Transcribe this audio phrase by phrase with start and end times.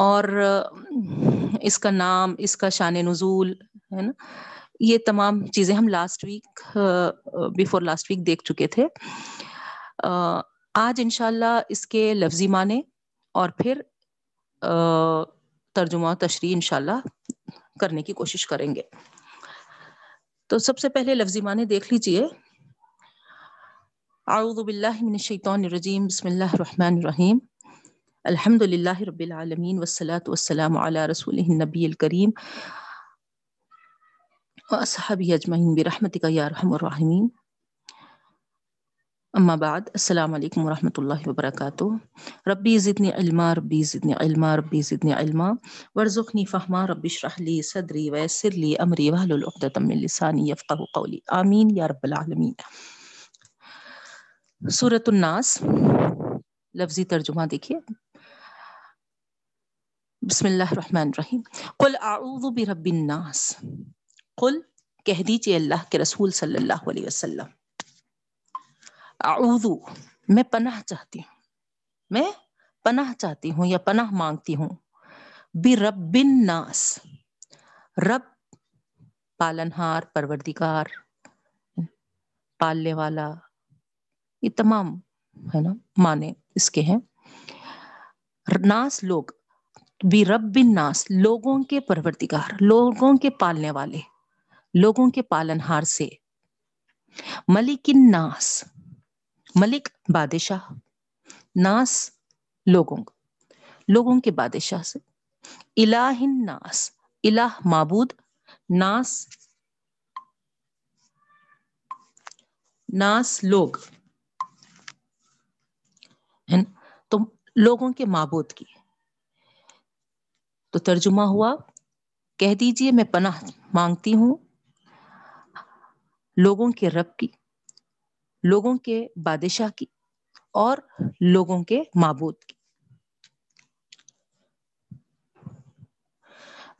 [0.00, 0.24] اور
[1.60, 3.52] اس کا نام، اس کا شان نزول،
[3.96, 4.12] ہے نا؟
[4.80, 6.78] یہ تمام چیزیں ہم last week
[7.56, 8.86] before last week دیکھ چکے تھے۔
[10.74, 12.80] آج انشاءاللہ اس کے لفظی معنی
[13.34, 13.80] اور پھر
[15.74, 16.98] ترجمہ و تشریح انشاءاللہ
[17.80, 18.82] کرنے کی کوشش کریں گے۔
[20.46, 22.26] تو سب سے پہلے لفظی معنی دیکھ لیجیے۔
[24.26, 27.38] اعوذ باللہ من الشیطان الرجیم، بسم اللہ الرحمن الرحیم۔
[28.24, 32.30] الحمد للہ رب العالمین والصلاة والسلام علی رسول النبی الکریم
[34.72, 37.28] واصحابی اجمعین برحمتک یا رحم الرحمین
[39.34, 41.84] اما بعد، السلام علیکم ورحمۃ اللہ وبرکاتہ.
[42.46, 45.48] ربی زدنی علما، ربی زدنی علما، ربی زدنی علما.
[45.94, 51.18] ورزقنی فہما، رب اشرح لی صدری ویسر لی امری واحلل عقدۃ من لسانی یفقهوا قولی.
[51.40, 52.54] آمین یا رب العالمین.
[54.70, 55.58] سورۃ الناس،
[56.74, 57.78] لفظی ترجمہ دیکھیے.
[60.30, 61.40] بسم اللہ الرحمن الرحیم۔
[61.78, 63.56] قل اعوذ برب الناس۔
[64.36, 64.60] قل
[65.04, 67.46] کہہ دیجیے اللہ کے رسول صلی اللہ علیہ وسلم۔
[69.20, 69.66] اعوذ،
[70.28, 71.34] میں پناہ چاہتی ہوں۔
[72.10, 72.32] میں
[72.84, 74.70] پناہ چاہتی ہوں یا پناہ مانگتی ہوں۔
[75.54, 76.98] برب الناس۔
[78.06, 78.54] رب
[79.38, 80.84] پالنہار، پروردگار،
[82.58, 83.30] پالنے والا۔
[84.42, 84.96] یہ تمام
[85.54, 86.98] ہے نا، معنی اس کے ہیں۔
[88.66, 89.24] ناس لوگ۔
[90.10, 94.00] بھی رب الناس لوگوں کے پروردگار، لوگوں کے پالنے والے،
[94.74, 96.08] لوگوں کے پالنہار سے۔
[97.48, 98.64] ملک الناس،
[99.54, 100.72] ملک بادشاہ،
[101.62, 102.10] ناس
[102.66, 102.96] لوگوں
[103.88, 104.98] لوگوں کے بادشاہ سے۔
[105.82, 106.12] الہ
[106.46, 106.90] ناس
[107.24, 108.12] الہ معبود،
[108.78, 109.28] ناس
[112.92, 113.68] ناس لوگ۔
[117.08, 117.18] تو
[117.56, 118.64] لوگوں کے معبود کی۔
[120.72, 121.54] تو ترجمہ ہوا،
[122.38, 123.40] کہہ دیجیے میں پناہ
[123.74, 124.36] مانگتی ہوں۔
[126.36, 127.26] لوگوں کے رب کی،
[128.42, 129.86] لوگوں کے بادشاہ کی
[130.52, 130.78] اور
[131.20, 132.54] لوگوں کے معبود کی۔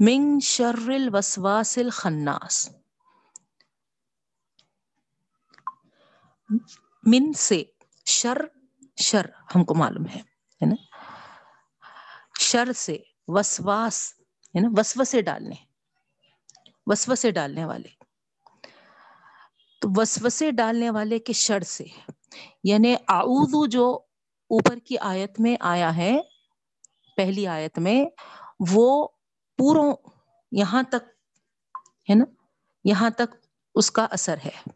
[0.01, 2.69] من شر الوسواس الخناس۔
[7.03, 7.65] من سے
[8.07, 8.39] شر
[8.97, 10.97] شر ہم کو معلوم ہے نا؟
[12.41, 12.99] شر سے
[13.29, 14.15] وسواس
[14.55, 15.55] ہے نا وسوسے ڈالنے
[16.87, 17.89] وسوسے ڈالنے والے۔
[19.79, 21.85] تو وسوسے ڈالنے والے کے شر سے
[22.65, 23.97] یعنی اعوذ جو
[24.51, 26.21] اوپر کی آیت میں آیا ہے،
[27.17, 28.05] پہلی آیت میں،
[28.73, 29.09] وہ
[29.59, 29.95] پوروں
[30.53, 31.09] یہاں تک،
[32.11, 32.25] ہے نا،
[32.85, 33.35] یہاں تک
[33.75, 34.71] اس کا اثر ہے۔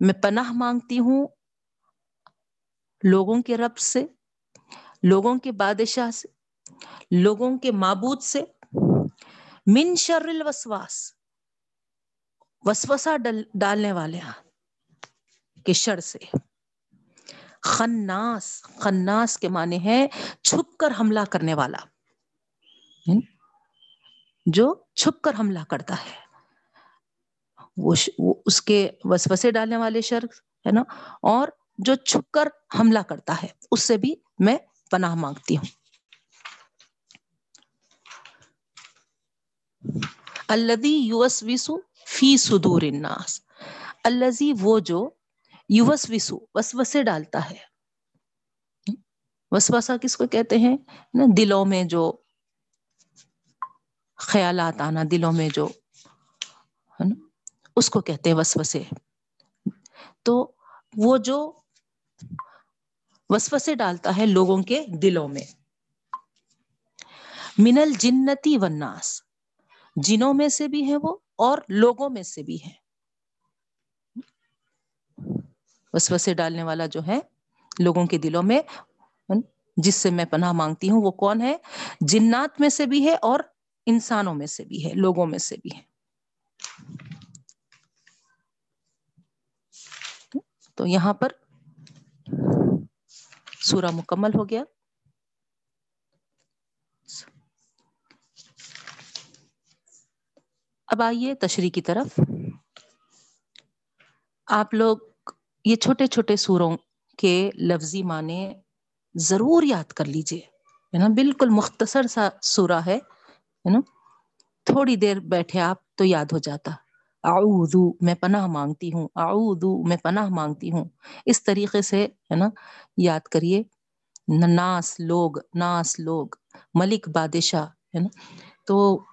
[0.00, 1.26] میں پناہ مانگتی ہوں
[3.02, 4.06] لوگوں کے رب سے،
[5.02, 6.33] لوگوں کے بادشاہ سے
[7.10, 8.42] لوگوں کے معبود سے،
[9.66, 11.12] من شر الوسواس،
[12.60, 13.08] وسوسہ
[13.54, 14.32] ڈالنے والے ہاں
[15.64, 16.18] کے شر سے۔
[17.62, 20.06] خناس خناس کے معنی ہے
[20.42, 21.78] چھپ کر حملہ کرنے والا۔
[23.06, 23.20] یعنی
[24.46, 26.24] جو چھپ کر حملہ کرتا ہے۔
[27.76, 27.94] وہ
[28.46, 30.24] اس کے وسوسے ڈالنے والے شر،
[30.66, 30.80] ہے نا؟
[31.22, 31.48] اور
[31.78, 32.48] جو چھپ کر
[32.80, 34.56] حملہ کرتا ہے، اس سے بھی میں
[34.90, 35.83] پناہ مانگتی ہوں۔
[40.48, 43.40] الدی یوس ویسو فی صدور الناس.
[44.04, 45.10] الزی وہ جو
[45.68, 47.74] یوس وسو وسوسے ڈالتا ہے.
[49.50, 50.76] وسوسا کس کو کہتے ہیں؟
[51.14, 52.12] نا، دلوں میں جو
[54.16, 57.14] خیالات آنا، دلوں میں جو، ہے نا،
[57.76, 58.82] اس کو کہتے ہیں وسوسے.
[60.22, 60.52] تو
[60.96, 61.52] وہ جو
[63.28, 65.44] وسوسے ڈالتا ہے لوگوں کے دلوں میں.
[67.58, 69.23] منل جنتی وناس
[69.96, 72.84] جنوں میں سے بھی ہے وہ اور لوگوں میں سے بھی ہے
[75.92, 77.20] وسوسے ڈالنے والا جو ہے
[77.78, 78.60] لوگوں کے دلوں میں،
[79.76, 81.56] جس سے میں پناہ مانگتی ہوں وہ کون ہے؟
[82.00, 83.40] جنات میں سے بھی ہے اور
[83.86, 85.82] انسانوں میں سے بھی ہے، لوگوں میں سے بھی ہے۔
[90.74, 91.28] تو یہاں پر
[93.60, 94.62] سورہ مکمل ہو گیا۔
[100.94, 102.20] اب آئیے تشریح کی طرف۔
[104.46, 104.96] آپ لوگ
[105.64, 106.76] یہ چھوٹے چھوٹے سوروں
[107.18, 108.52] کے لفظی معنی
[109.14, 110.40] ضرور یاد کر لیجیے۔
[110.94, 112.98] ہے نا؟ بالکل مختصر سا سورہ ہے
[113.70, 113.78] نا؟
[114.64, 116.70] تھوڑی دیر بیٹھے آپ تو یاد ہو جاتا۔
[117.24, 120.84] اعوذ، میں پناہ مانگتی ہوں۔ اعوذ، میں پناہ مانگتی ہوں۔
[121.26, 122.48] اس طریقے سے، ہے نا؟
[122.96, 123.62] یاد کریے۔
[124.48, 126.26] ناس لوگ ناس لوگ،
[126.74, 128.08] ملک بادشاہ، ہے نا؟
[128.66, 129.04] تو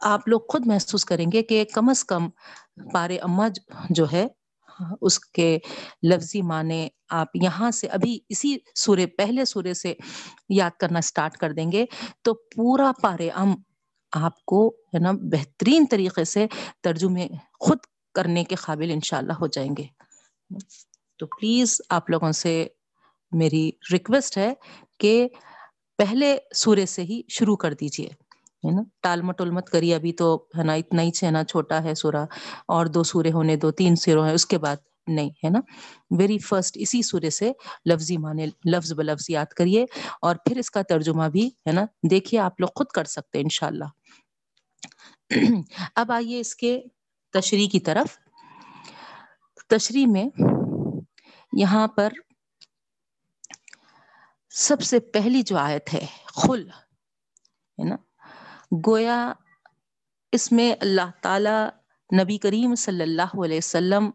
[0.00, 2.28] آپ لوگ خود محسوس کریں گے کہ کم از کم
[2.92, 3.48] پارے اما
[3.90, 4.26] جو ہے،
[5.02, 5.58] اس کے
[6.02, 9.94] لفظی معنی آپ یہاں سے ابھی اسی سورے، پہلے سورے سے
[10.48, 11.84] یاد کرنا سٹارٹ کر دیں گے۔
[12.22, 13.54] تو پورا پارے ام
[14.12, 16.46] آپ کو، ہے نا، بہترین طریقے سے
[16.82, 17.28] ترجمے
[17.60, 17.78] خود
[18.14, 19.84] کرنے کے قابل انشاءاللہ ہو جائیں گے۔
[21.18, 22.66] تو پلیز آپ لوگوں سے
[23.32, 24.54] میری ریکویسٹ ہے
[24.98, 25.28] کہ
[25.98, 28.08] پہلے سورے سے ہی شروع کر دیجیے۔
[28.64, 31.94] ہے نا؟ ٹال مٹ مت کریے ابھی تو ہے نا اتنا ہی چھنا چھوٹا ہے
[31.94, 32.24] سورا
[32.68, 34.76] اور دو سورے ہونے دو، تین سورے ہیں، اس کے بعد
[35.06, 35.60] نہیں، ہے نا؟
[36.18, 37.52] ویری فرسٹ اسی سورے سے
[37.86, 39.86] لفظی معنی، لفظ ب لفظ یاد کریے،
[40.22, 43.44] اور پھر اس کا ترجمہ بھی، ہے نا؟ دیکھیے آپ لوگ خود کر سکتے ہیں،
[43.44, 43.84] انشاءاللہ۔
[45.96, 46.82] اب آئیے اس کے
[47.32, 48.18] تشریح کی طرف۔
[49.68, 50.28] تشریح میں
[51.52, 52.08] یہاں پر
[54.50, 56.68] سب سے پہلی جو آیت ہے، خل،
[57.78, 57.96] ہے نا؟
[58.72, 59.32] گویا
[60.32, 61.68] اس میں اللہ تعالی
[62.22, 64.10] نبی کریم صلی اللہ علیہ وسلم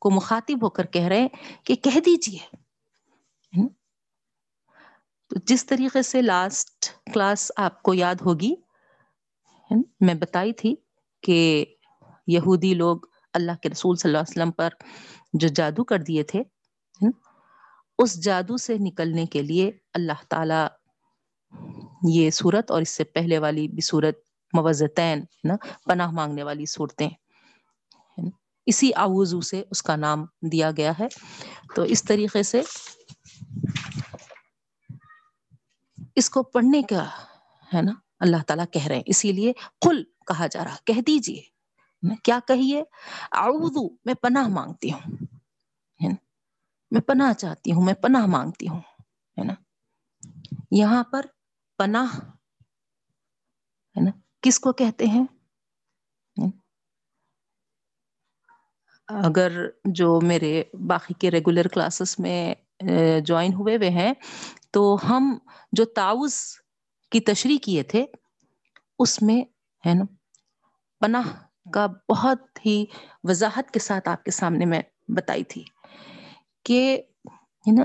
[0.00, 1.28] کو مخاطب ہو کر کہہ رہے ہیں
[1.64, 2.56] کہ کہہ دیجیے۔
[5.28, 8.54] تو جس طریقے سے لاسٹ کلاس آپ کو یاد ہوگی
[10.00, 10.74] میں بتائی تھی
[11.20, 11.64] کہ
[12.26, 12.96] یہودی لوگ
[13.34, 14.68] اللہ کے رسول صلی اللہ علیہ وسلم پر
[15.32, 16.42] جو جادو کر دیے تھے
[17.98, 20.66] اس جادو سے نکلنے کے لیے اللہ تعالی
[22.08, 24.18] یہ صورت اور اس سے پہلے والی بھی صورت
[24.52, 25.54] موزتین نا،
[25.84, 27.10] پناہ مانگنے والی صورتیں
[28.66, 31.08] اسی آوزو سے اس کا نام دیا گیا ہے۔
[31.74, 32.62] تو اس طریقے سے
[36.16, 37.08] اس کو پڑھنے کا،
[37.74, 41.42] ہے نا، اللہ تعالیٰ کہہ رہے ہیں۔ اسی لیے قل کہا جا رہا، کہہ دیجیے
[42.22, 42.82] کیا کہیے؟
[43.32, 45.12] اعوذ میں پناہ مانگتی ہوں
[46.90, 48.80] میں پناہ چاہتی ہوں، میں پناہ مانگتی ہوں،
[49.38, 49.54] ہے نا۔
[50.70, 51.26] یہاں پر
[51.82, 52.10] پناہ،
[53.96, 54.10] ہے نا؟
[54.42, 55.24] کس کو کہتے ہیں؟
[59.08, 59.52] اگر
[59.84, 62.54] جو میرے باقی کے ریگولر کلاسز میں
[63.20, 64.12] جوائن ہوئے ہوئے ہیں،
[64.70, 65.38] تو ہم
[65.72, 66.34] جو تاؤز
[67.12, 68.04] کی تشریح کیے تھے،
[68.98, 69.40] اس میں،
[69.84, 70.04] ہے نا؟
[71.00, 71.28] پناہ
[71.72, 72.84] کا بہت ہی
[73.24, 75.64] وضاحت کے ساتھ آپ کے سامنے میں بتائی تھی
[76.64, 77.02] کہ،
[77.66, 77.84] ہے نا؟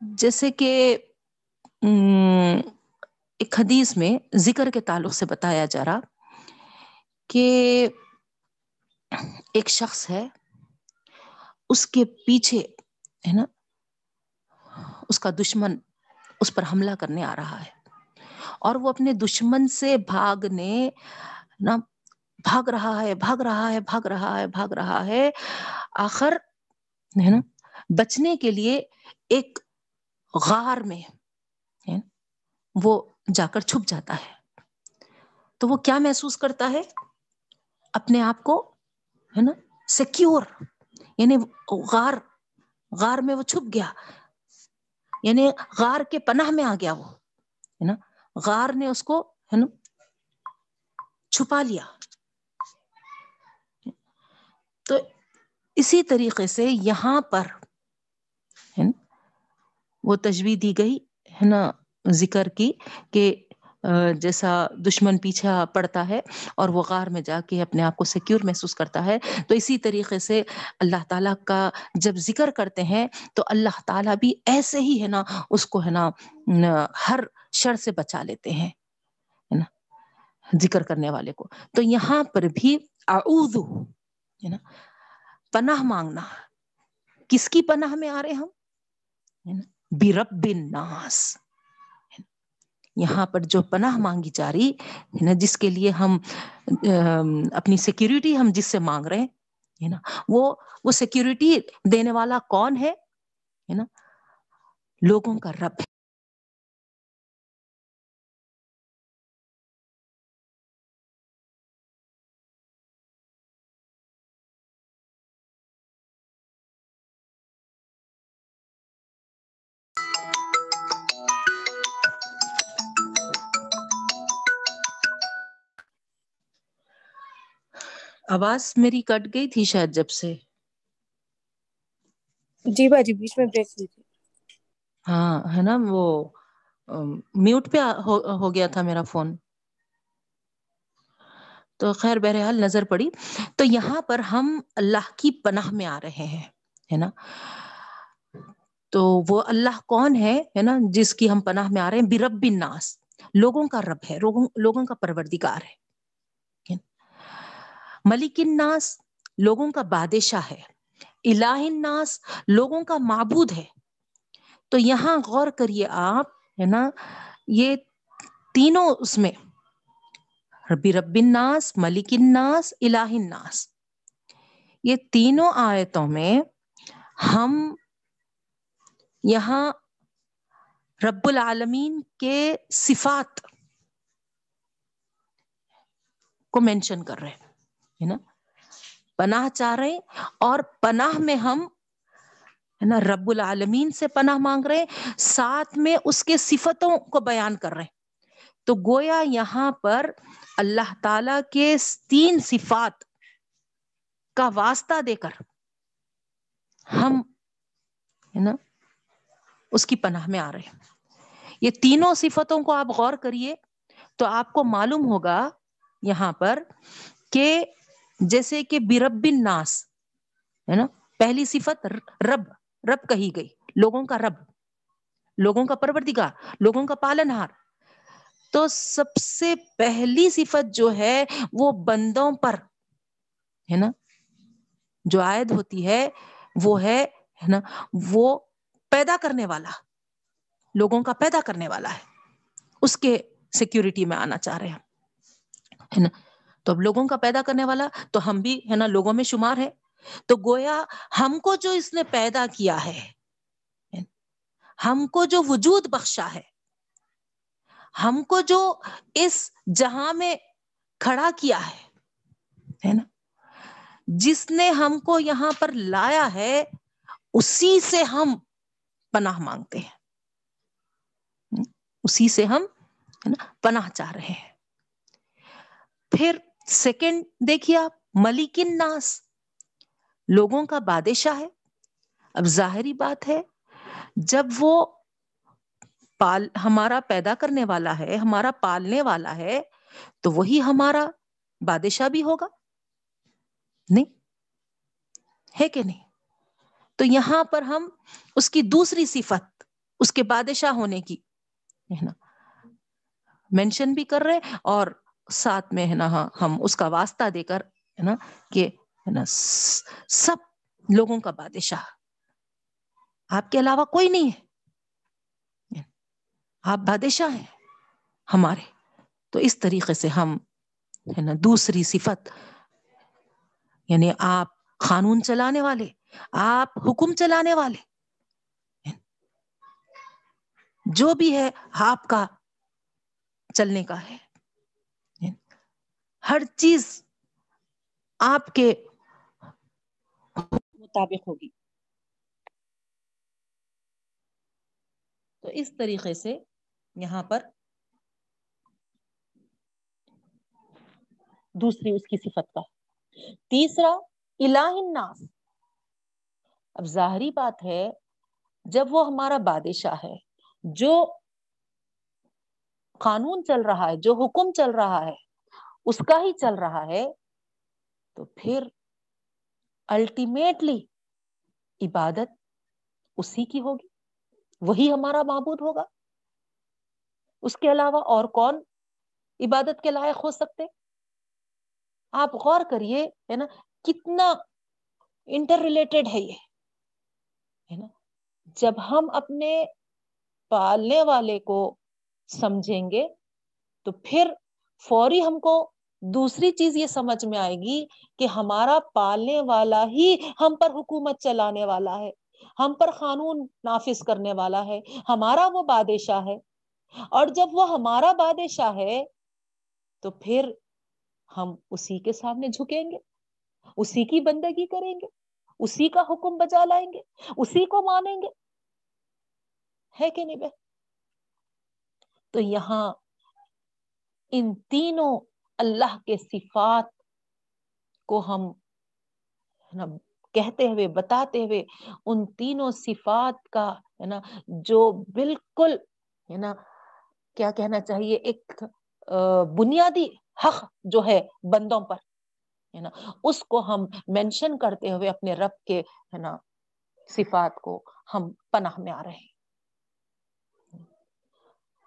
[0.00, 0.72] جیسے کہ
[1.82, 6.00] ایک حدیث میں ذکر کے تعلق سے بتایا جا رہا
[7.28, 7.88] کہ
[9.54, 10.28] ایک شخص ہے،
[11.70, 12.58] اس کے پیچھے،
[13.28, 13.44] ہے نا،
[15.08, 15.76] اس کا دشمن
[16.40, 17.70] اس پر حملہ کرنے آ رہا ہے۔
[18.60, 20.90] اور وہ اپنے دشمن سے بھاگنے،
[21.60, 21.76] نا،
[22.44, 25.30] بھاگ رہا ہے، بھاگ رہا ہے، بھاگ رہا ہے، بھاگ رہا ہے۔
[25.98, 26.32] آخر،
[27.24, 27.40] ہے نا،
[27.98, 28.82] بچنے کے لیے
[29.28, 29.58] ایک
[30.48, 31.02] غار میں
[32.82, 33.02] وہ
[33.34, 34.32] جا کر چھپ جاتا ہے۔
[35.58, 36.82] تو وہ کیا محسوس کرتا ہے؟
[37.92, 38.74] اپنے آپ کو،
[39.36, 39.52] ہے نا
[39.88, 40.42] سیکیور
[41.18, 41.36] یعنی
[41.92, 42.12] غار
[43.00, 43.92] غار میں وہ چھپ گیا۔
[45.22, 47.94] یعنی غار کے پناہ میں آ گیا وہ، ہے نا۔
[48.46, 49.66] غار نے اس کو، ہے نا،
[51.30, 51.84] چھپا لیا۔
[54.88, 54.94] تو
[55.76, 57.46] اسی طریقے سے یہاں پر،
[58.78, 59.14] ہے نا،
[60.02, 60.98] وہ تجویز دی گئی،
[61.30, 61.70] ہے نا
[62.10, 62.72] ذکر کی
[63.10, 63.34] کہ
[64.20, 66.20] جیسا دشمن پیچھا پڑتا ہے
[66.56, 69.78] اور وہ غار میں جا کے اپنے آپ کو سیکیور محسوس کرتا ہے۔ تو اسی
[69.78, 70.42] طریقے سے
[70.80, 75.24] اللہ تعالیٰ کا جب ذکر کرتے ہیں تو اللہ تعالیٰ بھی ایسے ہی ہے نا،
[75.50, 76.10] اس کو ہے نا
[77.08, 77.20] ہر
[77.52, 79.64] شر سے بچا لیتے ہیں، ہے نا،
[80.62, 83.56] ذکر کرنے والے کو۔ تو یہاں پر بھی اعوذ،
[84.44, 84.56] ہے نا،
[85.52, 86.20] پناہ مانگنا۔
[87.28, 88.48] کس کی پناہ میں آ رہے ہم؟
[89.90, 91.36] برب الناس۔
[92.96, 96.18] یہاں پر جو پناہ مانگی جا رہی ہے نا، جس کے لیے ہم
[97.52, 99.26] اپنی سیکیورٹی ہم جس سے مانگ رہے
[99.80, 99.96] ہیں نا؟
[100.28, 101.58] وہ وہ سیکیورٹی
[101.92, 102.92] دینے والا کون ہے
[103.68, 103.84] نا؟
[105.02, 105.95] لوگوں کا رب ہے۔
[128.28, 130.34] آواز میری کٹ گئی تھی شاید جب سے۔
[132.64, 134.02] جی باجی بیچ میں بریک ہوئی تھی۔
[135.06, 136.02] ہاں ہے نا وہ
[137.36, 137.78] میوٹ پہ
[138.36, 139.28] ہو گیا تھا میرا فون۔
[141.80, 143.08] تو خیر بہرحال نظر پڑی۔
[143.56, 146.42] تو یہاں پر ہم اللہ کی پناہ میں آ رہے ہیں
[146.90, 147.10] ہے نا۔
[148.92, 152.08] تو وہ اللہ کون ہے ہے نا جس کی ہم پناہ میں آ رہے ہیں؟
[152.10, 152.96] برب الناس۔
[153.34, 154.18] لوگوں کا رب ہے
[154.58, 155.74] لوگوں کا پروردگار ہے۔
[158.10, 158.98] ملک الناس
[159.38, 160.62] لوگوں کا بادشاہ ہے،
[161.24, 163.64] الہ الناس لوگوں کا معبود ہے۔
[164.68, 166.90] تو یہاں غور کریے آپ، ہے نا،
[167.46, 167.76] یہ
[168.54, 169.32] تینوں اس میں،
[170.72, 173.68] ربی رب الناس، ملک الناس، الہ الناس۔
[174.84, 176.40] یہ تینوں آیتوں میں
[177.34, 177.74] ہم
[179.24, 179.72] یہاں
[181.08, 183.40] رب العالمین کے صفات
[186.50, 187.45] کو مینشن کر رہے ہیں۔
[188.00, 188.16] ہے نا؟
[189.18, 189.98] پناہ چاہ رہے
[190.40, 191.68] اور پناہ میں ہم
[192.80, 194.84] ہے نا رب العالمین سے پناہ مانگ رہے
[195.18, 197.84] ساتھ میں اس کے صفتوں کو بیان کر رہے
[198.64, 200.10] تو گویا یہاں پر
[200.56, 201.76] اللہ تعالی کے
[202.08, 203.04] تین صفات
[204.36, 205.30] کا واسطہ دے کر
[206.92, 207.22] ہم
[208.34, 208.52] ہے نا
[209.72, 210.78] اس کی پناہ میں آ رہے ہیں۔
[211.60, 213.54] یہ تینوں صفتوں کو آپ غور کریے
[214.16, 215.48] تو آپ کو معلوم ہوگا
[216.02, 216.62] یہاں پر
[217.32, 217.64] کہ
[218.20, 219.84] جیسے کہ برب الناس
[220.70, 220.86] ہے نا؟
[221.18, 221.86] پہلی صفت
[222.22, 222.40] رب
[222.92, 224.32] رب کہی گئی، لوگوں کا رب،
[225.38, 226.28] لوگوں کا پروردگار،
[226.60, 227.48] لوگوں کا پالن ہار
[228.52, 232.54] تو سب سے پہلی صفت جو ہے وہ بندوں پر،
[233.72, 233.86] ہے نا؟
[235.04, 236.08] جو عائد ہوتی ہے
[236.62, 237.06] وہ ہے
[237.48, 237.60] نا؟
[237.92, 238.38] وہ
[238.90, 239.70] پیدا کرنے والا،
[240.74, 241.98] لوگوں کا پیدا کرنے والا ہے۔
[242.82, 243.18] اس کے
[243.52, 244.78] سیکورٹی میں آنا چاہ رہے ہیں۔
[245.80, 246.08] ہے نا؟
[246.66, 249.56] تو اب لوگوں کا پیدا کرنے والا تو ہم بھی ہے نا لوگوں میں شمار
[249.56, 249.70] ہے۔
[250.26, 250.84] تو گویا
[251.20, 253.12] ہم کو جو اس نے پیدا کیا ہے،
[254.84, 256.40] ہم کو جو وجود بخشا ہے،
[258.04, 258.74] ہم کو جو
[259.14, 260.34] اس جہاں میں
[261.00, 263.02] کھڑا کیا ہے نا؟
[264.06, 266.64] جس نے ہم کو یہاں پر لایا ہے،
[267.34, 268.38] اسی سے ہم
[269.12, 269.96] پناہ مانگتے ہیں۔
[272.04, 272.66] اسی سے ہم
[273.60, 274.52] پناہ چاہ رہے ہیں۔
[276.10, 279.22] پھر سیکنڈ دیکھیے آپ، ملک الناس۔
[280.28, 281.46] لوگوں کا بادشاہ ہے۔
[282.34, 283.42] اب ظاہری بات ہے،
[284.16, 284.86] جب وہ
[286.18, 289.62] پال، ہمارا پیدا کرنے والا ہے، ہمارا پالنے والا ہے،
[290.20, 291.06] تو وہی ہمارا
[291.60, 292.46] بادشاہ بھی ہوگا۔
[293.88, 294.04] نہیں،
[295.60, 296.08] ہے کہ نہیں؟
[296.96, 297.88] تو یہاں پر ہم
[298.36, 299.62] اس کی دوسری صفت،
[300.00, 301.16] اس کے بادشاہ ہونے کی،
[301.90, 302.12] ہے نا
[303.50, 304.86] مینشن بھی کر رہے اور
[305.32, 308.14] ساتھ میں ہے نا، ہم اس کا واسطہ دے کر ہے نا
[308.52, 309.24] کہ ہے نا،
[310.08, 310.36] سب
[310.96, 311.82] لوگوں کا بادشاہ۔
[313.28, 314.46] آپ کے علاوہ کوئی نہیں ہے۔
[316.62, 317.46] آپ بادشاہ ہیں
[318.34, 318.70] ہمارے۔
[319.30, 320.36] تو اس طریقے سے ہم
[321.06, 322.28] ہے نا، دوسری صفت
[323.88, 325.88] یعنی آپ قانون چلانے والے،
[326.32, 327.96] آپ حکم چلانے والے۔
[330.86, 332.26] جو بھی ہے، آپ کا
[333.54, 334.25] چلنے کا ہے۔
[336.30, 337.04] ہر چیز
[338.18, 338.74] آپ کے
[340.74, 341.48] مطابق ہوگی۔
[345.42, 346.38] تو اس طریقے سے
[346.96, 347.42] یہاں پر
[351.54, 352.60] دوسری اس کی صفت کا۔
[353.50, 353.94] تیسرا،
[354.38, 355.22] الہ الناس۔
[356.74, 357.90] اب ظاہری بات ہے،
[358.64, 360.16] جب وہ ہمارا بادشاہ ہے،
[360.64, 361.18] جو
[362.98, 365.25] قانون چل رہا ہے، جو حکم چل رہا ہے
[365.86, 367.12] اس کا ہی چل رہا ہے،
[368.16, 368.62] تو پھر
[369.88, 370.78] الٹیمیٹلی
[371.80, 372.30] عبادت
[373.16, 373.86] اسی کی ہوگی،
[374.60, 375.82] وہی ہمارا معبود ہوگا۔
[377.42, 378.62] اس کے علاوہ اور کون
[379.40, 380.66] عبادت کے لائق ہو سکتے؟
[382.12, 383.46] آپ غور کریے، ہے نا،
[383.82, 384.32] کتنا
[385.26, 386.38] انٹر ریلیٹڈ ہے یہ،
[387.72, 387.86] ہے نا۔
[388.46, 389.64] جب ہم اپنے
[390.48, 391.76] پالنے والے کو
[392.26, 393.06] سمجھیں گے،
[393.82, 394.32] تو پھر
[394.78, 395.72] فوری ہم کو
[396.14, 397.86] دوسری چیز یہ سمجھ میں آئے گی
[398.18, 402.10] کہ ہمارا پالنے والا ہی ہم پر حکومت چلانے والا ہے،
[402.58, 406.36] ہم پر قانون نافذ کرنے والا ہے، ہمارا وہ بادشاہ ہے۔
[407.10, 409.04] اور جب وہ ہمارا بادشاہ ہے،
[410.00, 410.52] تو پھر
[411.36, 412.96] ہم اسی کے سامنے جھکیں گے،
[413.76, 415.06] اسی کی بندگی کریں گے،
[415.60, 417.00] اسی کا حکم بجا لائیں گے،
[417.36, 418.28] اسی کو مانیں گے۔
[420.00, 420.46] ہے کہ نہیں بہ
[422.30, 422.92] تو یہاں
[424.32, 425.20] ان تینوں
[425.58, 426.90] اللہ کے صفات
[428.08, 428.52] کو ہم
[430.34, 431.62] کہتے ہوئے، بتاتے ہوئے
[432.06, 433.68] ان تینوں صفات کا
[434.00, 434.20] ہے نا،
[434.66, 434.80] جو
[435.14, 435.76] بالکل
[436.28, 436.52] ہے نا،
[437.36, 438.62] کیا کہنا چاہیے، ایک
[439.58, 440.06] بنیادی
[440.44, 441.20] حق جو ہے
[441.52, 441.96] بندوں پر
[442.74, 442.90] ہے نا،
[443.24, 443.84] اس کو ہم
[444.14, 446.36] مینشن کرتے ہوئے اپنے رب کے ہے نا
[447.10, 447.82] صفات کو
[448.14, 449.34] ہم پناہ میں آ رہے ہیں۔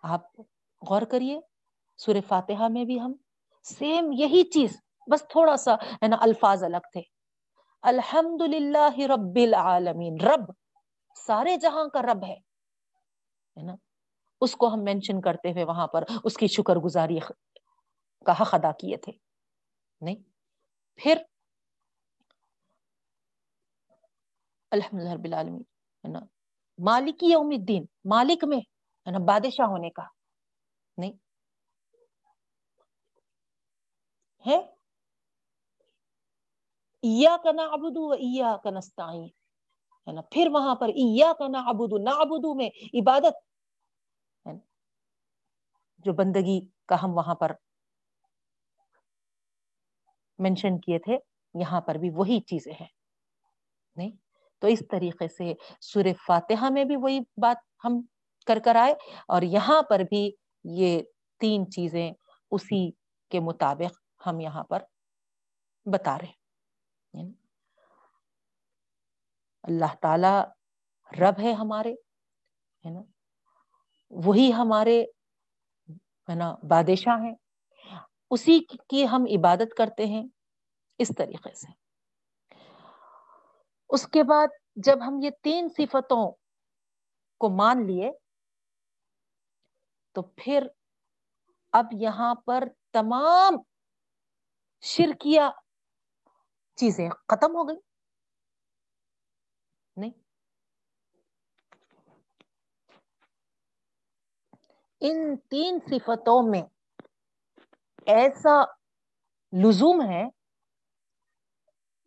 [0.03, 0.39] آپ
[0.81, 1.39] غور کریے
[1.99, 3.13] سور فاتحہ میں بھی ہم
[3.63, 7.01] سیم یہی چیز، بس تھوڑا سا، ہے نا، الفاظ الگ تھے۔
[7.81, 10.51] الحمد للہ رب العالمین رب،
[11.15, 12.35] سارے جہاں کا رب ہے
[13.63, 13.75] نا؟
[14.41, 17.19] اس کو ہم مینشن کرتے ہوئے وہاں پر اس کی شکر گزاری
[18.25, 19.11] کا حق ادا کیے تھے۔
[20.01, 20.15] نہیں؟
[20.95, 21.17] پھر
[24.71, 25.61] الحمد للہ رب العالمین،
[26.03, 26.19] ہے نا؟
[26.77, 30.03] مالکی یوم الدین، مالک میں، ہے نا بادشاہ ہونے کا
[30.97, 31.11] نہیں؟
[34.46, 34.60] ہے
[37.38, 38.10] کا نا ابدو
[38.63, 40.89] کا نستا ہے نا پھر وہاں پر
[41.38, 43.48] کا نا ابدو نہ ابدو میں عبادت
[46.05, 47.53] جو بندگی کا ہم وہاں پر
[50.39, 51.17] مینشن کیے تھے
[51.55, 52.88] یہاں پر بھی وہی چیزیں ہیں
[53.98, 54.12] نہیں
[54.62, 58.01] تو اس طریقے سے سور فاتحہ میں بھی وہی بات ہم
[58.48, 58.93] کر کر آئے
[59.27, 60.29] اور یہاں پر بھی
[60.65, 61.01] یہ
[61.41, 62.12] تین چیزیں
[62.51, 62.89] اسی
[63.31, 64.83] کے مطابق ہم یہاں پر
[65.85, 66.31] بتا رہے
[67.13, 67.33] یعنی
[69.63, 70.41] اللہ تعالی
[71.19, 71.93] رب ہے ہمارے،
[72.85, 72.99] ہے نا؟
[74.09, 75.03] وہی ہمارے،
[76.29, 77.35] ہے نا، بادشاہ ہیں۔
[78.31, 80.27] اسی کی ہم عبادت کرتے ہیں
[80.97, 81.67] اس طریقے سے۔
[83.89, 86.31] اس کے بعد جب ہم یہ تین صفتوں
[87.38, 88.11] کو مان لیے،
[90.11, 90.67] تو پھر
[91.71, 93.53] اب یہاں پر تمام
[94.81, 95.51] شرکیا
[96.75, 97.77] چیزیں ختم ہو گئی
[99.95, 100.12] نہیں۔
[105.00, 106.62] ان تین صفتوں میں
[108.05, 108.63] ایسا
[109.63, 110.24] لزوم ہے،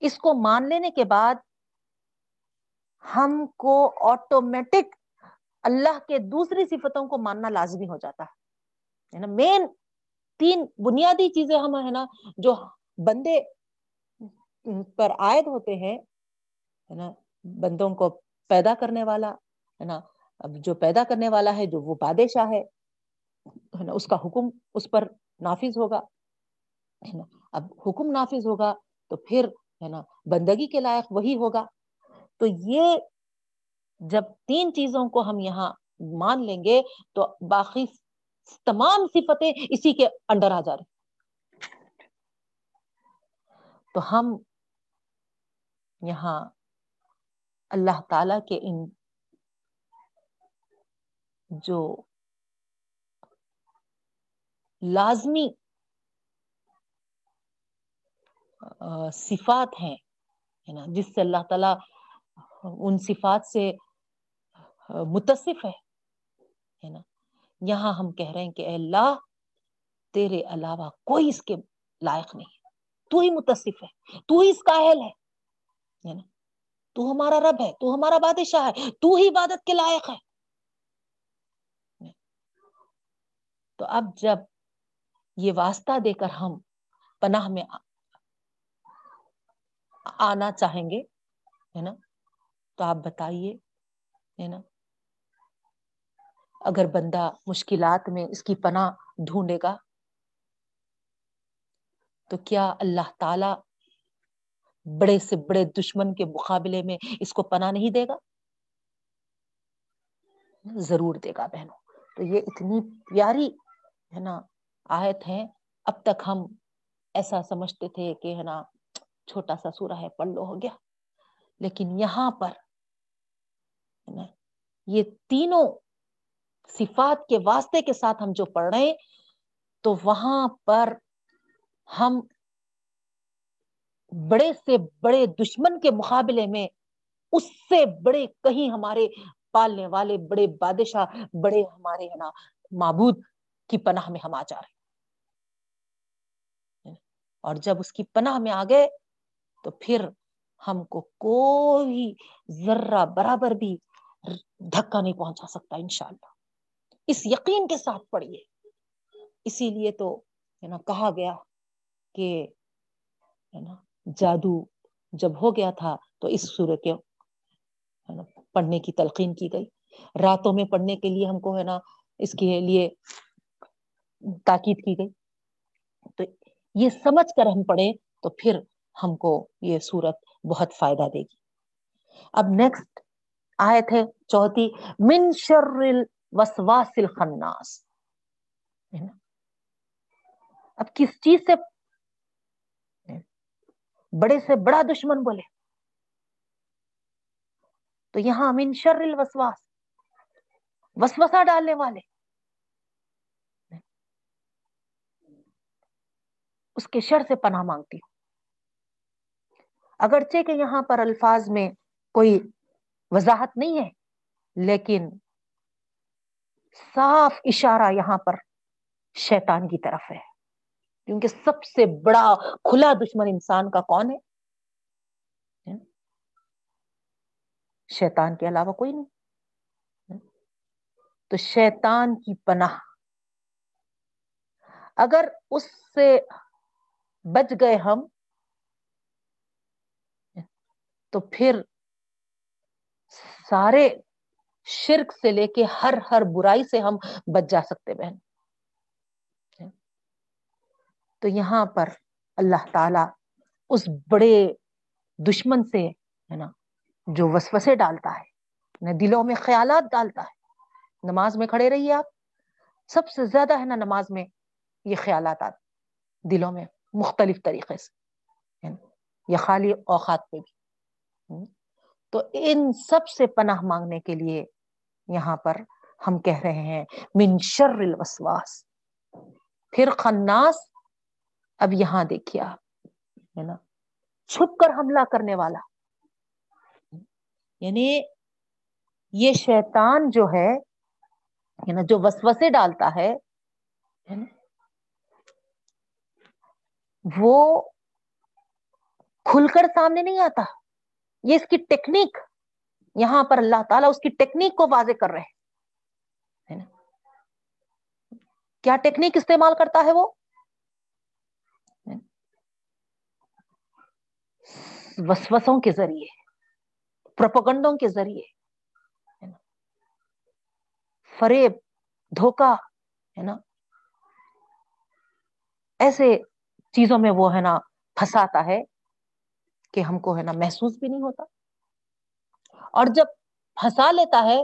[0.01, 1.35] اس کو مان لینے کے بعد
[3.17, 4.95] ہم کو آٹومیٹک
[5.63, 8.43] اللہ کے دوسری صفتوں کو ماننا لازمی ہو جاتا ہے۔
[9.13, 9.67] یعنی نا مین
[10.43, 12.05] تین بنیادی چیزیں ہم ہے نا،
[12.37, 12.55] جو
[12.99, 13.39] بندے
[14.97, 15.99] پر عائد ہوتے ہیں
[16.91, 17.11] نا،
[17.45, 18.09] بندوں کو
[18.51, 20.01] پیدا کرنے والا، ہے نا،
[20.41, 22.63] اب جو پیدا کرنے والا ہے، جو وہ بادشاہ ہے
[23.85, 25.07] نا، اس کا حکم اس پر
[25.41, 26.01] نافذ ہوگا،
[27.03, 28.75] ہے نا، اب حکم نافذ ہوگا
[29.11, 29.49] تو پھر،
[29.83, 31.65] ہے نا، بندگی کے لائق وہی ہوگا۔
[32.41, 32.97] تو یہ
[34.01, 35.73] جب تین چیزوں کو ہم یہاں
[36.19, 36.81] مان لیں گے
[37.15, 37.85] تو باقی
[38.65, 40.91] تمام صفتیں اسی کے انڈر آ جا رہی۔
[43.95, 44.37] تو ہم
[46.09, 46.51] یہاں
[47.71, 48.89] اللہ تعالی کے ان
[51.51, 52.03] جو
[54.83, 55.49] لازمی
[59.13, 59.97] صفات ہیں
[60.75, 61.73] نا، جس سے اللہ تعالی
[62.65, 63.71] ان صفات سے
[65.13, 67.01] متصف ہے نا۔
[67.67, 69.15] یہاں ہم کہہ رہے ہیں کہ اے اللہ،
[70.11, 71.55] تیرے علاوہ کوئی اس کے
[72.03, 72.59] لائق نہیں
[73.11, 76.23] تو ہی متصف ہے، تو ہی اس کااہل ہے۔ نا
[76.93, 80.33] تو ہمارا رب ہے، تو ہمارا بادشاہ ہے، تو ہی عبادت کے لائق ہے۔
[83.77, 84.39] تو اب جب
[85.37, 86.59] یہ واسطہ دے کر ہم
[87.21, 87.63] پناہ میں
[90.19, 91.01] آنا چاہیں گے،
[91.79, 91.91] ہے نا؟
[92.75, 93.53] تو آپ بتائیے،
[94.43, 94.57] ہے نا؟
[96.65, 98.91] اگر بندہ مشکلات میں اس کی پناہ
[99.27, 99.77] ڈھونڈے گا،
[102.31, 103.47] تو کیا اللہ تعالی
[105.01, 108.17] بڑے سے بڑے دشمن کے مقابلے میں اس کو پناہ نہیں دے گا؟
[110.65, 112.81] ضرور دے گا بہنوں۔ تو یہ اتنی
[113.15, 113.47] پیاری
[114.15, 114.41] ہے نا
[114.89, 115.47] آیت ہیں
[115.85, 116.39] اب تک ہم
[117.15, 118.63] ایسا سمجھتے تھے کہ ہے نا
[119.27, 120.77] چھوٹا سا سورہ ہے، پڑھ لو، ہو گیا۔
[121.61, 122.51] لیکن یہاں پر
[124.87, 125.82] یہ تینوں
[126.79, 128.95] صفات کے واسطے کے ساتھ ہم جو پڑھ رہے ہیں
[129.85, 130.93] تو وہاں پر
[132.01, 132.21] ہم
[134.13, 136.67] بڑے سے بڑے دشمن کے مقابلے میں
[137.33, 139.07] اس سے بڑے کہیں ہمارے
[139.53, 141.07] پالنے والے بڑے بادشاہ،
[141.43, 142.31] بڑے ہمارے ہے نا،
[142.73, 143.23] معبود
[143.71, 144.81] کی پناہ میں ہم آ جا رہے
[147.45, 148.87] اور جب اس کی پناہ میں آ گئے،
[149.65, 150.09] تو پھر
[150.69, 152.13] ہم کو کوئی
[152.65, 153.77] ذرہ برابر بھی
[154.73, 156.32] دھکا نہیں پہنچا سکتا انشاءاللہ۔
[157.07, 158.39] اس یقین کے ساتھ پڑھیے۔
[159.45, 160.17] اسی لیے تو،
[160.63, 161.35] ہے نا، کہا گیا
[162.15, 162.47] کہ،
[163.55, 163.75] ہے نا،
[164.17, 164.65] جادو
[165.13, 166.95] جب ہو گیا تھا تو اس سورت کے
[168.53, 169.65] پڑھنے کی تلقین کی گئی۔
[170.23, 171.79] راتوں میں پڑھنے کے لیے ہم کو، ہے نا،
[172.19, 172.89] اس کے لیے
[174.45, 175.09] تاکید کی گئی۔
[176.17, 176.25] تو
[176.75, 178.59] یہ سمجھ کر ہم پڑھیں تو پھر
[179.03, 180.17] ہم کو یہ صورت
[180.51, 181.37] بہت فائدہ دے گی۔
[182.33, 183.01] اب نیکسٹ
[183.59, 185.93] آیت ہے چوتھی، من شر
[186.33, 187.69] الوسواس الخناس.
[190.79, 191.55] اب کس چیز سے؟
[194.13, 195.43] بڑے سے بڑا دشمن بولے.
[198.15, 199.61] تو یہاں من شر الوسواس.
[200.97, 202.01] وسوسہ ڈالنے والے.
[206.77, 208.11] اس کے شر سے پناہ مانگتی ہوں.
[209.99, 211.69] اگرچہ کہ یہاں پر الفاظ میں
[212.15, 212.39] کوئی
[213.11, 213.89] وضاحت نہیں ہے،
[214.57, 215.09] لیکن
[216.75, 218.33] صاف اشارہ یہاں پر
[219.15, 220.33] شیطان کی طرف ہے۔
[221.07, 224.17] کیونکہ سب سے بڑا کھلا دشمن انسان کا کون ہے؟
[225.71, 225.79] ہاں؟
[227.93, 229.05] شیطان کے علاوہ کوئی نہیں۔
[230.11, 230.19] ہاں؟
[231.29, 232.79] تو شیطان کی پناہ۔
[234.97, 236.21] اگر اس سے
[237.25, 238.07] بچ گئے ہم،
[241.11, 241.63] تو پھر
[243.51, 243.89] سارے
[244.65, 246.97] شرک سے لے کے ہر ہر برائی سے ہم
[247.27, 248.15] بچ جا سکتے بہن۔
[251.19, 251.89] تو یہاں پر
[252.37, 253.05] اللہ تعالی
[253.71, 254.49] اس بڑے
[255.19, 256.47] دشمن سے ہے نا،
[257.07, 258.33] جو وسوسے ڈالتا ہے
[258.99, 260.43] دلوں میں خیالات ڈالتا ہے۔
[261.03, 262.05] نماز میں کھڑے رہیے آپ۔
[262.89, 264.25] سب سے زیادہ ہے نا نماز میں
[264.85, 265.63] یہ خیالات آتے
[266.29, 268.69] دلوں میں مختلف طریقے سے
[269.29, 271.45] یا خالی اوقات پہ بھی۔
[272.11, 274.45] تو ان سب سے پناہ مانگنے کے لیے
[275.09, 275.57] یہاں پر
[276.07, 276.85] ہم کہہ رہے ہیں،
[277.15, 278.65] من شر الوسواس۔
[279.71, 280.55] پھر خناس،
[281.59, 282.59] اب یہاں دیکھیے آپ،
[283.39, 283.57] ہے نا؟
[284.27, 285.59] چھپ کر حملہ کرنے والا۔
[287.61, 288.03] یعنی
[289.13, 290.59] یہ شیطان جو ہے
[291.73, 293.15] نا، جو وسوسے ڈالتا ہے
[297.17, 297.63] وہ
[299.25, 300.43] کھل کر سامنے نہیں آتا۔
[301.23, 302.19] یہ اس کی ٹیکنیک
[302.95, 306.65] یہاں پر اللہ تعالیٰ اس کی ٹیکنیک کو واضح کر رہے ہیں۔
[308.63, 310.13] کیا ٹیکنیک استعمال کرتا ہے وہ؟
[314.99, 316.07] وسوسوں کے ذریعے
[317.17, 318.23] پروپگنڈوں کے ذریعے
[321.19, 321.53] فریب
[322.17, 322.53] دھوکا
[323.19, 323.37] ہے نا؟
[325.79, 326.19] ایسے
[326.73, 327.59] چیزوں میں وہ ہے نا
[327.95, 328.63] پھنساتا ہے
[329.73, 331.42] کہ ہم کو ہے نا محسوس بھی نہیں ہوتا۔
[332.65, 333.05] اور جب
[333.55, 334.43] پھنسا لیتا ہے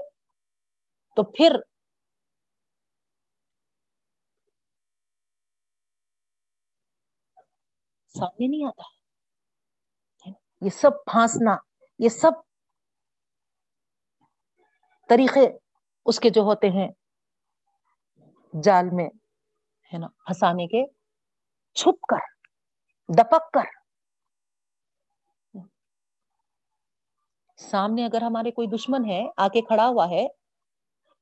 [1.16, 1.56] تو پھر
[8.06, 8.82] سامنے نہیں آتا۔
[10.60, 11.56] یہ سب پھانسنا،
[11.98, 12.30] یہ سب
[15.08, 15.58] طریقے
[16.06, 16.88] اس کے جو ہوتے ہیں
[18.62, 19.08] جال میں،
[19.92, 20.86] ہے نا، پھنسانے کے،
[21.74, 22.26] چھپ کر،
[23.08, 23.77] دپک کر۔
[27.58, 30.28] سامنے اگر ہمارے کوئی دشمن ہے آ کے کھڑا ہوا ہے،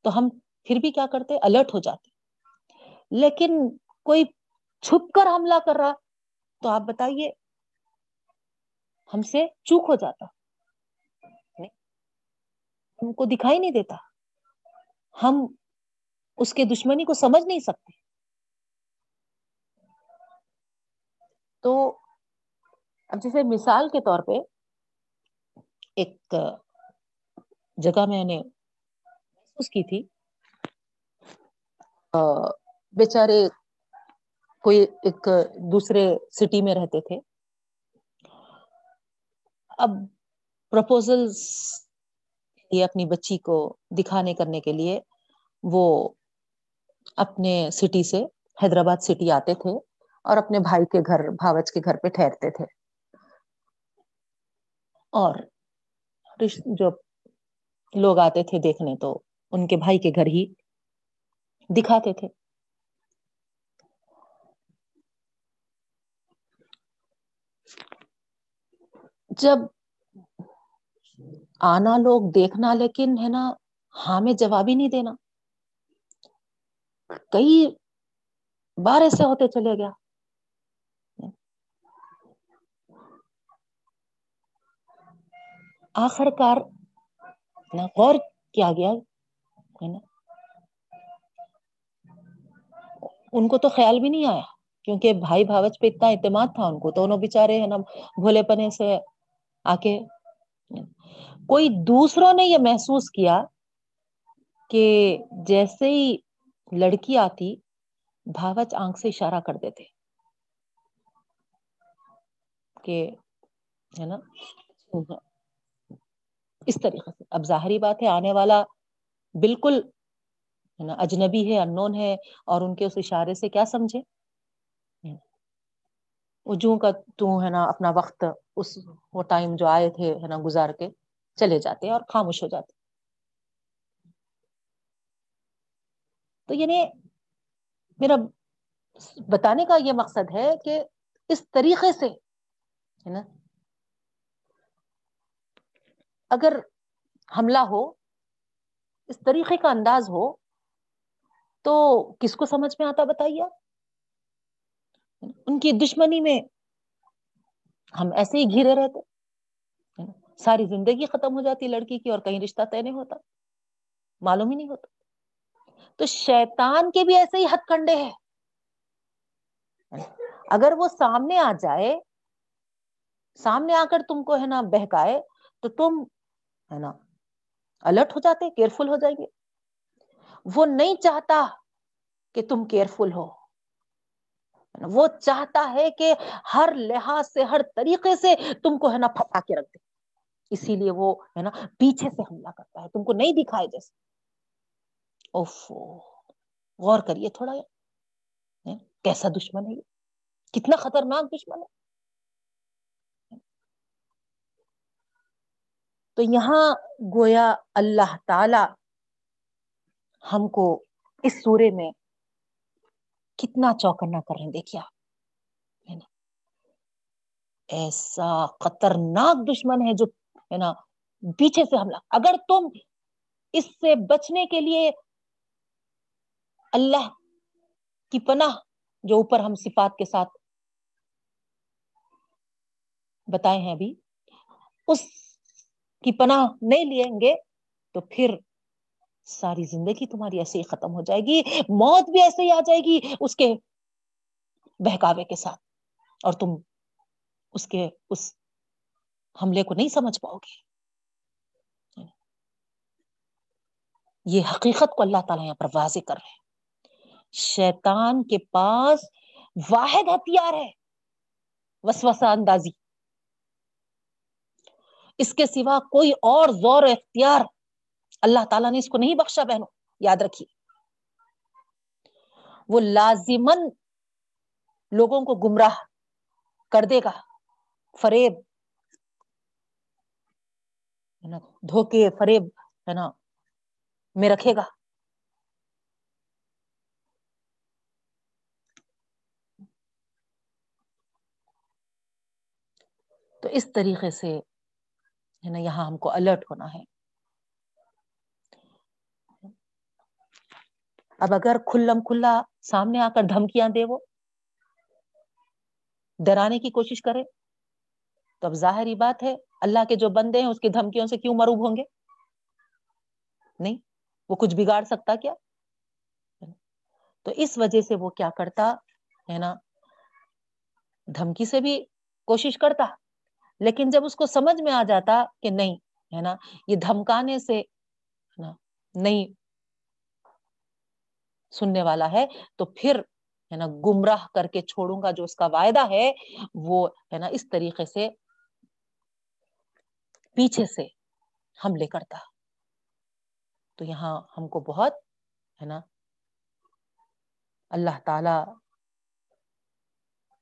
[0.03, 0.29] تو ہم
[0.65, 2.11] پھر بھی کیا کرتے؟ الرٹ ہو جاتے۔
[3.11, 4.25] لیکن کوئی
[4.81, 5.93] چھپ کر حملہ کر رہا،
[6.63, 7.31] تو آپ بتائیے،
[9.15, 10.25] ہم سے چوک ہو جاتا۔
[13.03, 13.97] ہم کو دکھائی نہیں دیتا۔
[15.23, 15.55] ہم
[16.37, 17.93] اس کے دشمنی کو سمجھ نہیں سکتے۔
[21.61, 21.99] تو
[23.09, 24.56] اب جیسے مثال کے طور پہ
[25.97, 26.35] ایک
[27.79, 30.03] جگہ میں نے محسوس کی تھی۔
[32.95, 33.39] بیچارے
[34.65, 35.29] کوئی ایک
[35.73, 37.19] دوسرے سٹی میں رہتے تھے۔
[39.79, 39.91] اب
[40.73, 41.27] پرپوزل
[42.71, 43.57] اپنی بچی کو
[43.99, 44.99] دکھانے کرنے کے لیے
[45.65, 45.83] وہ
[47.17, 48.23] اپنے سٹی سے
[48.59, 49.71] حیدرآباد سٹی آتے تھے
[50.25, 52.65] اور اپنے بھائی کے گھر، بھاوچ کے گھر پہ ٹھہرتے تھے۔
[55.13, 55.35] اور
[56.75, 56.91] جو
[57.95, 59.19] لوگ آتے تھے دیکھنے تو
[59.53, 60.45] ان کے بھائی کے گھر ہی
[61.71, 62.29] دکھاتے تھے۔
[69.39, 69.59] جب
[71.67, 73.43] آنا لوگ دیکھنا لیکن ہے نا
[73.95, 75.13] ہاں میں جواب ہی نہیں دینا۔
[77.33, 77.53] کئی
[78.79, 79.91] بار ایسے ہوتے چلے گیا۔
[85.97, 86.57] آخر کار
[87.97, 88.15] غور
[88.55, 88.91] کیا گیا
[89.83, 89.99] ہے نا؟
[93.33, 94.43] ان کو تو خیال بھی نہیں آیا،
[94.85, 97.77] کیونکہ بھائی بھاوچ پہ اتنا اعتماد تھا ان کو، دونوں بچارے ہیں نا،
[98.17, 98.97] بھولے پنے سے
[99.65, 99.99] آ کے
[101.49, 103.43] کوئی دوسروں نے یہ محسوس کیا
[104.71, 104.85] کہ
[105.47, 106.17] جیسے ہی
[106.73, 107.55] لڑکی آتی،
[108.27, 109.85] بھاوچ آنکھ سے اشارہ کر دیتے
[112.85, 112.99] کہ،
[113.93, 114.17] ہے نا؟
[116.67, 118.63] اس طریقے سے۔ اب ظاہری بات ہے، آنے والا
[119.35, 119.81] بالکل
[120.81, 122.13] ہے نا، اجنبی ہے ان ہے،
[122.47, 124.01] اور ان کے اس اشارے سے کیا سمجھے؟
[126.47, 128.25] جو کا تو ہے نا، اپنا وقت،
[128.57, 128.77] اس
[129.15, 130.89] وہ ٹائم جو آئے تھے ہے نا، گزار کے
[131.39, 132.73] چلے جاتے ہیں اور خاموش ہو جاتے
[136.49, 136.85] تو یعنی
[138.01, 138.17] میرا
[139.29, 140.81] بتانے کا یہ مقصد ہے کہ
[141.31, 143.23] اس طریقے سے ہے نا
[146.31, 146.57] اگر
[147.39, 147.85] حملہ ہو،
[149.09, 150.37] اس طریقے کا انداز ہو،
[151.65, 151.75] تو
[152.21, 153.43] کس کو سمجھ میں آتا بتائیے
[155.47, 156.41] ان کی دشمنی میں
[157.95, 159.01] ہم ایسے ہی گھرے رہتے،
[160.37, 163.17] ساری زندگی ختم ہو جاتی لڑکی کی اور کہیں رشتہ طے نہیں ہوتا،
[164.21, 164.87] معلوم ہی نہیں ہوتا۔
[165.97, 168.13] تو شیطان کے بھی ایسے ہی ہتھ کنڈے ہیں۔
[170.51, 171.99] اگر وہ سامنے آ جائے،
[173.41, 175.21] سامنے آ کر تم کو ہے نا بہکائے،
[175.63, 176.05] تو تم
[176.73, 176.93] ہے نا؟
[177.81, 179.27] الرٹ ہو جاتے کیئرفل ہو جائیں گے
[180.55, 181.47] وہ نہیں چاہتا
[182.35, 183.47] کہ تم کیئرفل ہو۔
[184.83, 186.15] وہ چاہتا ہے کہ
[186.55, 189.79] ہر لحاظ سے، ہر طریقے سے تم کو ہے نا پھپا کے رکھ دے۔
[190.51, 193.93] اسی لیے وہ ہے نا پیچھے سے حملہ کرتا ہے۔ تم کو نہیں دکھائے جیسے۔
[195.33, 195.99] اوفو۔
[196.79, 197.53] غور کریے تھوڑا۔
[199.03, 199.81] کیسا دشمن ہے یہ؟
[200.53, 201.76] کتنا خطرناک دشمن ہے۔
[206.17, 206.75] تو یہاں
[207.15, 208.65] گویا اللہ تعالی
[210.33, 210.85] ہم کو
[211.23, 211.91] اس سورے میں
[213.39, 214.81] کتنا چوکنا کر رہے ہیں دیکھیا
[217.69, 220.05] ایسا خطرناک دشمن ہے جو،
[220.53, 220.73] ہے نا،
[221.39, 222.69] پیچھے سے حملہ۔ اگر تم
[223.53, 224.91] اس سے بچنے کے لیے
[226.73, 227.09] اللہ
[228.11, 228.57] کی پناہ
[229.05, 230.29] جو اوپر ہم صفات کے ساتھ
[233.29, 233.95] بتائے ہیں ابھی،
[234.89, 235.01] اس
[236.07, 237.35] کی پناہ نہیں لیں گے
[237.93, 238.37] تو پھر
[239.25, 242.81] ساری زندگی تمہاری ایسے ہی ختم ہو جائے گی، موت بھی ایسے ہی آ جائے
[242.81, 243.55] گی اس کے
[244.79, 245.61] بہکاوے کے ساتھ
[246.25, 246.47] اور تم
[247.53, 248.35] اس کے، اس
[249.43, 250.67] حملے کو نہیں سمجھ پاؤ گے۔
[254.27, 256.39] یہ حقیقت کو اللہ تعالیٰ یہاں پر واضح کر رہے ہیں۔
[257.33, 259.01] شیطان کے پاس
[259.71, 260.71] واحد ہتھیار ہے،
[261.83, 262.86] وسوسہ اندازی۔
[265.19, 267.41] اس کے سوا کوئی اور زور اختیار
[268.23, 269.67] اللہ تعالیٰ نے اس کو نہیں بخشا بہنوں،
[270.01, 270.55] یاد رکھیے۔
[272.69, 273.69] وہ لازمن
[274.93, 275.75] لوگوں کو گمراہ
[276.71, 277.11] کر دے گا،
[278.01, 278.33] فریب،
[281.25, 282.43] ہے نا، دھوکے، فریب،
[282.89, 283.11] ہے نا،
[284.15, 284.63] میں رکھے گا۔
[293.43, 294.41] تو اس طریقے سے
[295.45, 296.83] ہے نا، یہاں ہم کو الرٹ ہونا ہے۔
[301.21, 303.99] اب اگر کھلم کھلا سامنے آ کر دھمکیاں دے وہ،
[306.19, 307.23] ڈرانے کی کوشش کرے،
[308.41, 311.35] تو اب ظاہری بات ہے، اللہ کے جو بندے ہیں، اس کی دھمکیوں سے کیوں
[311.35, 311.83] مروب ہوں گے؟
[313.61, 313.77] نہیں،
[314.29, 315.33] وہ کچھ بگاڑ سکتا کیا؟
[317.23, 318.75] تو اس وجہ سے وہ کیا کرتا،
[319.31, 319.55] ہے نا،
[321.07, 321.85] دھمکی سے بھی
[322.25, 322.85] کوشش کرتا۔
[323.61, 325.77] لیکن جب اس کو سمجھ میں آ جاتا کہ نہیں،
[326.13, 326.35] ہے نا،
[326.69, 327.63] یہ دھمکانے سے
[328.95, 329.27] نہیں
[331.53, 333.01] سننے والا ہے، تو پھر،
[333.51, 336.11] ہے نا، گمراہ کر کے چھوڑوں گا جو اس کا وعدہ ہے،
[336.55, 338.09] وہ، ہے نا، اس طریقے سے
[340.37, 340.87] پیچھے سے
[341.59, 342.19] حملے کرتا۔
[343.79, 344.93] تو یہاں ہم کو بہت،
[345.61, 345.81] ہے نا،
[347.71, 348.37] اللہ تعالی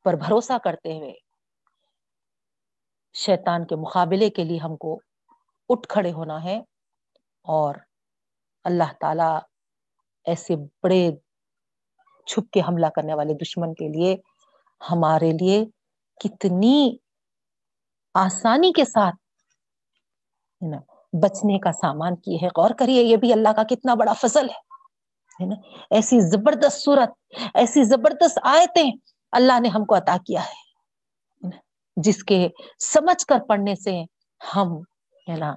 [0.04, 1.12] پر بھروسہ کرتے ہوئے
[3.14, 5.00] شیطان کے مقابلے کے لیے ہم کو
[5.68, 6.58] اٹھ کھڑے ہونا ہے
[7.44, 7.74] اور
[8.64, 9.30] اللہ تعالی
[10.26, 11.10] ایسے بڑے
[12.26, 14.16] چھپ کے حملہ کرنے والے دشمن کے لیے
[14.90, 15.64] ہمارے لیے
[16.20, 16.96] کتنی
[18.14, 19.16] آسانی کے ساتھ
[20.62, 20.76] نا،
[21.12, 24.48] بچنے کا سامان کی ہے غور کریے، یہ بھی اللہ کا کتنا بڑا فضل
[25.40, 25.54] ہے نا،
[25.90, 27.10] ایسی زبردست صورت،
[27.54, 28.90] ایسی زبردست آیتیں
[29.32, 30.63] اللہ نے ہم کو عطا کیا ہے۔
[31.96, 34.02] جس کے سمجھ کر پڑھنے سے
[34.56, 34.68] ہم
[35.28, 35.54] ہے نا،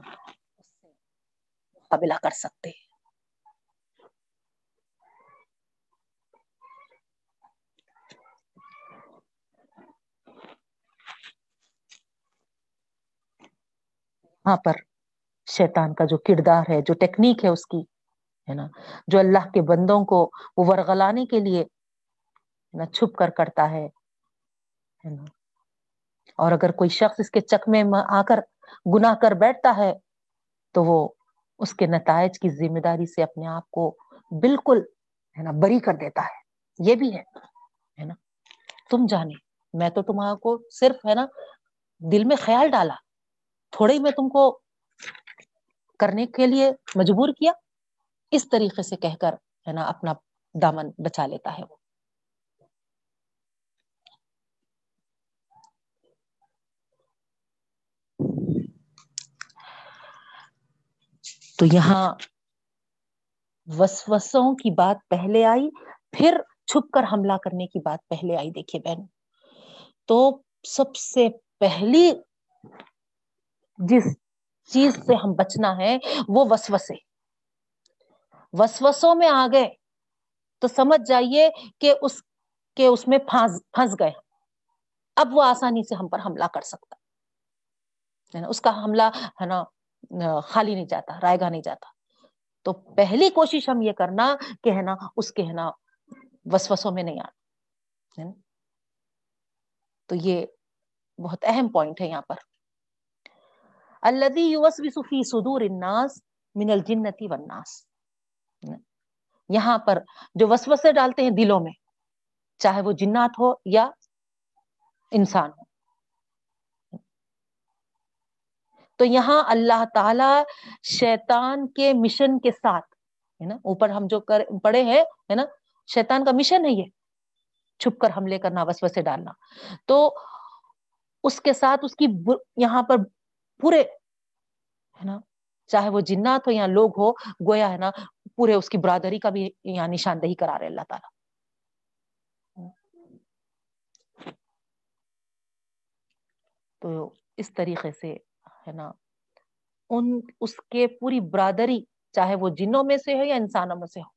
[1.76, 2.86] مقابلہ کر سکتے ہیں۔
[14.46, 14.74] وہاں پر
[15.48, 17.82] شیطان کا جو کردار ہے، جو ٹیکنیک ہے اس کی،
[18.48, 18.68] ہے نا،
[19.08, 21.64] جو اللہ کے بندوں کو وہ ورگلانے کے لیے
[22.74, 23.88] نا، چھپ کر کرتا ہے
[25.04, 25.37] نا۔
[26.38, 28.40] اور اگر کوئی شخص اس کے چکمے میں آ کر
[28.86, 29.94] گناہ کر بیٹھتا ہے،
[30.74, 31.10] تو وہ
[31.60, 33.98] اس کے نتائج کی ذمہ داری سے اپنے آپ کو
[34.32, 34.82] بالکل،
[35.38, 36.48] ہے نا، بری کر دیتا ہے۔
[36.80, 38.14] یہ بھی ہے نا۔
[38.90, 39.34] تم جانے،
[39.74, 41.26] میں تو تمہارا کو صرف، ہے نا،
[42.00, 42.96] دل میں خیال ڈالا۔
[43.72, 44.60] تھوڑے ہی میں تم کو
[46.00, 47.52] کرنے کے لیے مجبور کیا۔
[48.32, 49.34] اس طریقے سے کہہ کر،
[49.68, 50.14] ہے نا، اپنا
[50.62, 51.77] دامن بچا لیتا ہے وہ۔
[61.58, 62.16] تو یہاں
[63.66, 65.70] وسوسوں کی بات پہلے آئی،
[66.12, 69.06] پھر چھپ کر حملہ کرنے کی بات پہلے آئی۔ دیکھیے بہن،
[70.06, 72.12] تو سب سے پہلی
[73.78, 74.04] جس
[74.70, 76.94] چیز سے ہم بچنا ہے وہ وسوسے۔
[78.54, 79.70] وسوسوں میں آ گئے۔
[80.60, 82.22] تو سمجھ جائیے کہ اس
[82.76, 84.12] کے اس میں پھنس پھنس گئے۔
[85.16, 86.96] اب وہ آسانی سے ہم پر حملہ کر سکتا
[88.36, 89.04] ہے۔ نا؟ اس کا حملہ،
[89.42, 89.64] ہے نا
[90.44, 91.88] خالی نہیں جاتا رائے گا نہیں جاتا۔
[92.64, 95.72] تو پہلی کوشش ہم یہ کرنا کہ ہے نا اس کے ہے نا
[96.46, 98.32] وسوسوں میں نہیں آنا
[100.06, 100.46] تو یہ
[101.24, 102.36] بہت اہم پوائنٹ ہے یہاں پر۔
[104.02, 106.22] الذي يوسوس في صدور الناس
[106.56, 107.88] من الجنة والناس
[109.50, 110.00] یہاں پر
[110.36, 111.72] جو وسوسے ڈالتے ہیں دلوں میں،
[112.58, 113.90] چاہے وہ جنات ہو یا
[115.12, 115.77] انسان ہو۔
[119.00, 120.44] تو یہاں اللہ تعالی
[120.84, 122.86] شیطان کے مشن کے ساتھ،
[123.42, 125.44] ہے نا، اوپر ہم جو کر، پڑے ہیں، ہے نا،
[125.94, 126.86] شیطان کا مشن ہے یہ،
[127.80, 129.32] چھپ کر حملے کرنا، وسوسے ڈالنا۔
[129.86, 130.16] تو
[131.24, 132.06] اس کے ساتھ اس کی
[132.58, 132.96] یہاں پر
[133.60, 135.20] پورے، ہے نا،
[135.68, 137.12] چاہے وہ جنات ہو یا لوگ ہو،
[137.48, 137.92] گویا، ہے نا،
[138.36, 141.16] پورے اس کی برادری کا بھی یہاں نشاندہی کرا رہے اللہ تعالی۔
[146.82, 148.16] تو اس طریقے سے
[148.68, 148.92] ہے نا۔
[149.90, 151.80] ان، اس کے پوری برادری،
[152.12, 154.10] چاہے وہ جنوں میں سے ہو یا انسانوں میں سے ہو،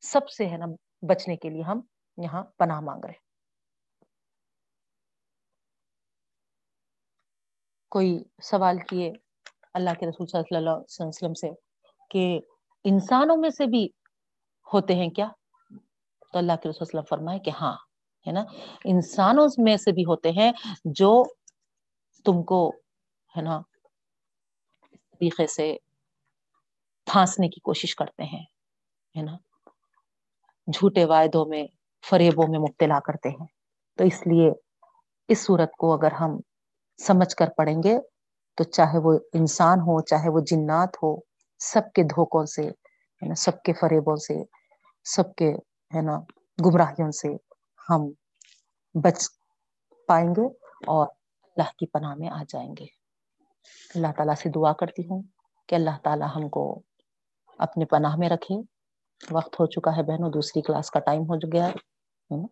[0.00, 0.66] سب سے ہے نا
[1.08, 1.80] بچنے کے لیے ہم
[2.16, 3.30] یہاں پناہ مانگ رہے
[7.88, 9.12] کوئی سوال کیے
[9.74, 11.50] اللہ کے رسول صلی اللہ علیہ وسلم سے
[12.10, 12.40] کہ
[12.84, 13.88] انسانوں میں سے بھی
[14.72, 15.28] ہوتے ہیں کیا؟
[16.32, 17.72] تو اللہ کے رسول وسلم فرمائے کہ ہاں
[18.26, 18.44] ہے نا۔
[18.84, 20.52] انسانوں میں سے بھی ہوتے ہیں
[20.84, 21.24] جو
[22.24, 22.68] تم کو،
[23.36, 23.60] ہے نا
[25.20, 25.76] طریقے سے
[27.06, 28.44] پھانسنے کی کوشش کرتے ہیں،
[29.16, 29.36] ہے نا؟
[30.72, 31.66] جھوٹے وعدوں میں،
[32.10, 33.46] فریبوں میں مبتلا کرتے ہیں۔
[33.98, 34.52] تو اس لیے
[35.28, 36.40] اس صورت کو اگر ہم
[36.98, 37.98] سمجھ کر پڑیں گے
[38.56, 41.16] تو چاہے وہ انسان ہو، چاہے وہ جنات ہو،
[41.58, 44.34] سب کے دھوکوں سے، ہے نا؟ سب کے فریبوں سے،
[45.04, 45.50] سب کے،
[45.94, 46.20] ہے نا،
[46.66, 47.28] گمراہیوں سے
[47.90, 48.12] ہم
[48.94, 49.24] بچ
[50.06, 50.46] پائیں گے
[50.86, 52.99] اور اللہ کی پناہ میں آ جائیں گے۔
[53.94, 55.22] اللہ تعالیٰ سے دعا کرتی ہوں
[55.68, 56.82] کہ اللہ تعالیٰ ہم کو
[57.58, 58.54] اپنے پناہ میں رکھے۔
[59.30, 62.42] وقت ہو چکا ہے بہنوں، دوسری کلاس کا ٹائم ہو گیا ہے۔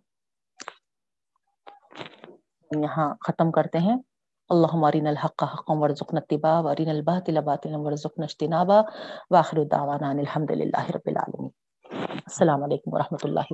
[2.83, 3.97] یہاں ختم کرتے ہیں۔
[4.51, 8.79] اللہ ارنا الحق حقا وارزقنا اتباعه وارنا الباطل باطلا وارزقنا اجتنابه
[9.31, 11.51] واخر دعوانا الحمد لله رب العالمين
[12.27, 13.53] السلام علیکم ورحمۃ اللہ